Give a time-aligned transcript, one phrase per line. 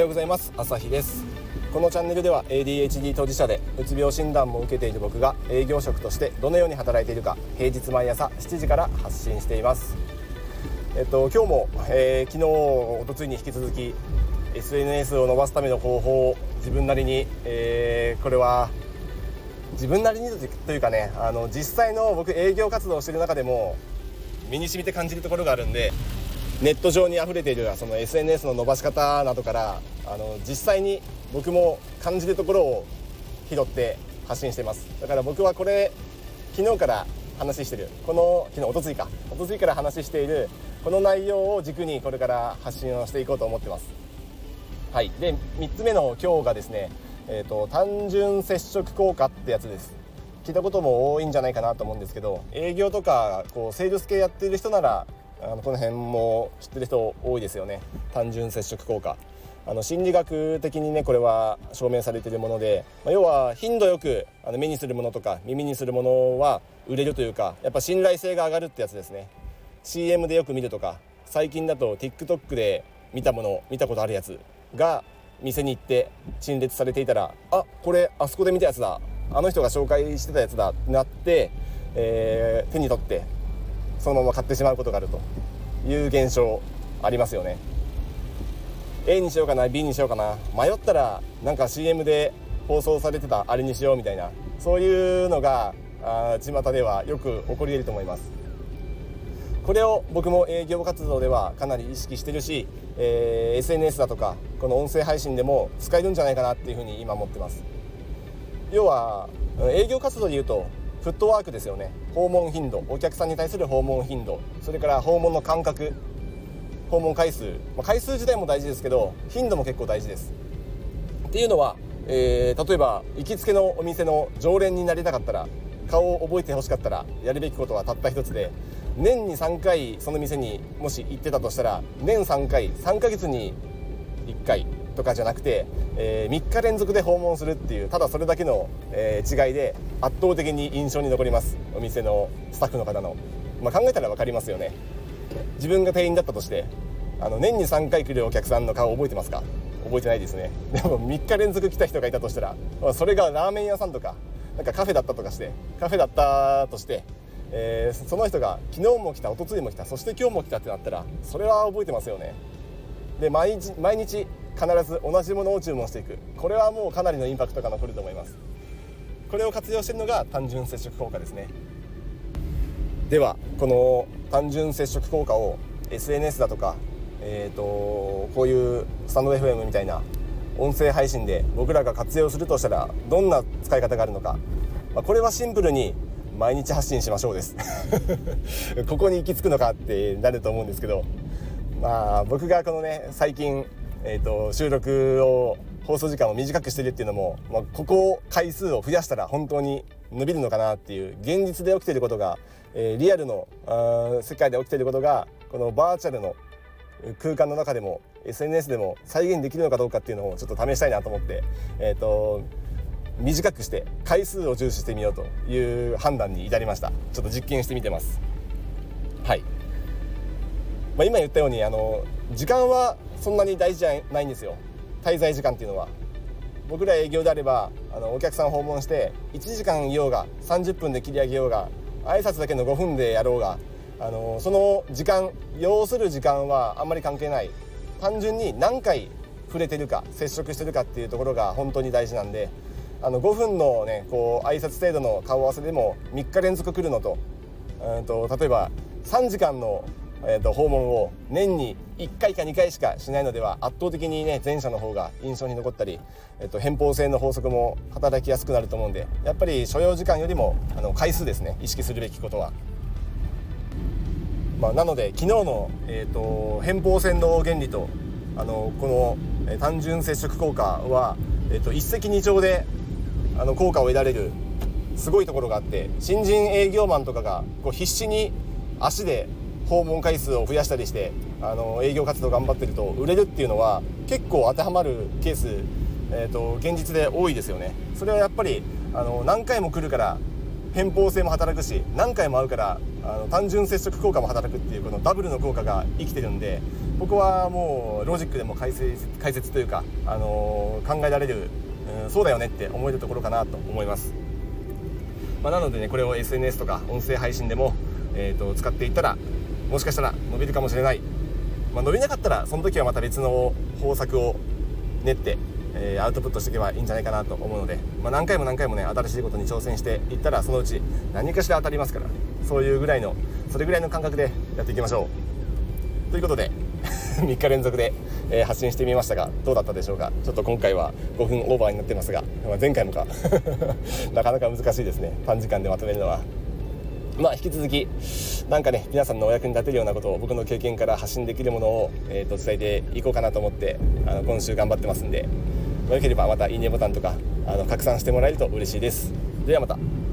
[0.00, 0.52] ようございます。
[0.56, 1.24] 朝日です。
[1.72, 9.96] このチャンネルでは ADHD 当事者でうつ病診断も受けている僕が営業職としてどのように働いているか平日毎朝7時から発信しています。
[10.96, 13.92] えっと今日も、えー、昨日おとついに引き続き
[14.54, 18.70] SNS を伸ばすための方法を自分なりに、えー、これは
[19.72, 20.28] 自分なりに
[20.66, 23.76] というかねあの実際の僕営業活動をしてる中でも
[24.50, 25.92] 身に染みて感じるところがあるんで
[26.60, 31.00] ネット上に溢れているその SNS の伸ばし方などからあの実際に
[31.32, 32.86] 僕も感じるところを
[33.48, 34.86] 拾って発信しています。
[35.00, 35.92] だから僕はこれ
[36.54, 37.06] 昨日から
[37.38, 37.88] 話している。
[38.06, 39.08] この昨日おとついか。
[39.30, 40.48] おとついから話している
[40.82, 43.86] この内容を軸にこれから発信をしていこうと思ってます。
[44.92, 45.10] はい。
[45.20, 46.90] で3つ目の今日がですね
[47.30, 49.94] えーと、単純接触効果ってやつです。
[50.44, 55.06] 聞いたことも多いんじゃないかなと思うんですけど営業とかこうセールス系やってる人なら
[55.42, 57.80] あのこの辺も知ってる人多いですよね。
[58.12, 59.16] 単純接触効果。
[59.66, 69.28] あの心理学的にねこれは証明されているもので、まあ、要は頻度よくあの目にするものとか耳にするものは売れるというかやっぱ信頼性が上がるってやつですね。
[69.84, 72.82] CM でよく見るとか最近だと TikTok で
[73.12, 74.40] 見たもの見たことあるやつ
[74.74, 75.04] が
[75.42, 76.10] 店に行って
[76.40, 79.00] 陳列されていたらあこれあそこで見たやつだ。
[79.30, 81.50] あの人が紹介してたやつだってなって、
[81.94, 83.22] えー、手に取って
[83.98, 85.20] そのまま買ってしまうことがあると
[85.88, 86.60] いう現象
[87.02, 87.56] ありますよね。
[89.06, 90.36] A にしようかな B にしようかな。
[90.56, 92.32] 迷ったらなんか CM で
[92.66, 94.30] 放送されてたあれにしようみたいな。
[94.58, 98.30] そういうのがあ巷ではよく起こり得ると思います。
[99.64, 107.62] これを僕も営業活動ではかなり意識してるし、えー、SNS だとかこの音声配信でも使えるんじゃないかなっていうふうに今思ってます。
[108.72, 109.28] 要は
[109.70, 110.66] 営業活動でいうと
[111.08, 111.90] フットワークですよね。
[112.14, 112.84] 訪問頻度。
[112.86, 114.40] お客さんに対する訪問頻度。
[114.60, 115.94] それから訪問の間隔。
[116.90, 117.44] 訪問回数、
[117.76, 120.34] まあ、回数自体も大事ですけど頻度も結構大事です。
[121.28, 121.76] っていうのは、
[122.06, 125.48] えー、例えば行きつけのお店の常連になりたかったら
[125.90, 128.50] 顔を覚えてほしかったらやるべきことはたった一つで
[128.98, 133.54] 年に3回その店にもし行ってたとしたら年3回3ヶ月に
[134.26, 134.66] 1回
[134.98, 135.64] とかじゃなくて、
[135.96, 141.56] えー、3日連続で訪問するっていうただそれだけの、えー、違いで圧倒的に印象に残ります。
[141.76, 143.16] お店のスタッフの方の、
[143.62, 144.72] まあ、考えたら分かりますよね。
[145.56, 146.64] 自分が店員だったとして
[147.20, 149.44] あの年に3回来るお客さんの顔覚えてますか？
[149.84, 150.50] 覚えてないですね。
[150.72, 154.16] でも3日連続来た人がいたとしたら、まあ、それがラーメン屋さんとか
[154.56, 157.04] なんかカフェだったとかしてカフェだったとして、
[157.52, 162.34] えー、その人が昨日も来た一昨日も来たそして今日も来たってなったらそれは覚えてますよね。
[163.20, 164.26] で毎日毎日
[164.58, 166.18] 必ず同じものを注文していく。
[166.36, 168.36] これはもうかなりのインパクトが残ると思います。
[169.30, 171.48] これを活用してるのが単純接触効果ですね。
[173.08, 175.58] ではこの単純接触効果を
[175.90, 176.76] SNS だとか、
[177.22, 177.62] えーと、
[178.34, 180.02] こういうスタンド FM みたいな
[180.58, 184.38] 音声配信で僕らが活用するとしたらどんな使い方があるのか、
[184.94, 185.94] まあ、これはシンプルに
[186.36, 187.56] 毎日発信しましょうです。
[188.88, 191.04] ここに行き着くのかってなると思うんですけど。
[191.80, 193.64] まあ僕がこのね最近、
[194.04, 202.38] えーと、収録を放送時間を短くしてるっていうのも、まあ、ここを回数を増やしたら本当に伸びるのかなっていう現実で起きていることが、
[202.74, 206.36] えー、リアルのあ世界で起きていることがこのバーチャルの
[207.20, 211.42] 空間の中でも SNS でも再現できるのかどうかっていうのをちょっと試したいなと思って、
[211.78, 212.42] えーと、
[213.20, 216.92] 短くして回数を重視してみようという判断に至りました。
[217.12, 218.20] ちょっと実験してみてます。
[219.24, 219.40] はい、
[220.96, 224.56] まあ、今言ったようにあの時間はそんなに大事じゃないんですよ。
[225.02, 225.88] 滞在時間っていうのは。
[226.68, 231.70] 僕ら営業であればあのお客さん訪問して1時間いようが30分で切り上げようが
[232.04, 233.58] 挨拶だけの5分でやろうが
[233.98, 237.50] あのその時間要する時間はあんまり関係ない。
[238.00, 239.10] 単純に何回
[239.48, 242.48] 触れてるか接触してるかっていうところが本当に大事なんで
[243.02, 247.18] あの5分のねこう挨拶程度の顔合わせでも3日連続来るのと,、
[247.80, 248.70] うんと例えば
[249.04, 249.84] 3時間の、
[250.24, 256.00] えーと、訪問を年に1回か2回しかしないのでは圧倒的にね前者の方が印象に残ったり、
[256.40, 262.52] えーと、偏方性の法則も働きやすくなると思うんでやっぱり所要時間よりもあの回数ですね意識するべきことは。
[264.60, 267.88] まあ、なので昨日の、えーと、偏方線の原理と
[268.36, 269.16] あのこ
[269.48, 271.16] の、単純接触効果は、
[271.50, 272.66] えーと、一石二鳥で
[273.38, 274.30] あの効果を得られる
[274.96, 278.32] すごいところがあって新人営業マンとかがこう必死に
[278.80, 279.28] 足で
[279.68, 281.12] 訪問回数を増やしたりして
[281.42, 285.48] あの営業活動頑張ってると売れるっていうのは結構当てはまるケース、
[286.10, 287.72] えーと、現実で多いですよね。
[287.94, 288.62] それはやっぱり
[288.94, 290.18] あの何回も来るから
[290.74, 296.60] 偏方性も働くし何回も会うからあの単純接触効果も働くっていうこのダブルの効果が生きてるんで
[296.98, 301.48] ここはもうロジックでも解説解説というか、あのー、考えられる、
[302.04, 304.12] うん、そうだよねって思えるところかなと思います、
[305.42, 307.74] まあ、なのでねこれを SNS とか音声配信でも、
[308.14, 309.16] えーと、使っていったら
[309.70, 311.00] もしかしたら伸びるかもしれない、
[311.74, 314.36] まあ、伸びなかったらその時はまた別の方策を
[315.04, 315.38] 練って
[315.74, 320.80] えー、アウトプットしていけばいいんじゃないかなと思うので、まあ、何回も何回もね新しいことに挑戦していったらそのうち
[321.12, 322.06] 何かしら当たりますから
[322.46, 323.14] そういうぐらいの
[323.50, 325.08] それぐらいの感覚でやっていきましょ
[326.08, 326.10] う。
[326.10, 326.50] ということで
[327.20, 327.92] 3日連続で、
[328.30, 330.10] えー、発信してみましたがどうだったでしょうか？
[330.24, 333.06] ちょっと今回は5分オーバーになってますが、まあ、前回もか。
[334.14, 335.12] なかなか難しいですね。
[335.26, 336.20] 短時間でまとめるのは。
[337.18, 337.88] まあ引き続き
[338.48, 345.28] なんかね皆さんのお役に立てるようなことを僕の経験から発信できるものを、えー、と伝えていこうかなと思ってあの今週頑張ってますんで
[345.90, 347.14] よければまたいいねボタンとか
[347.46, 349.12] あの拡散してもらえると嬉しいです。
[349.46, 350.07] ではまた。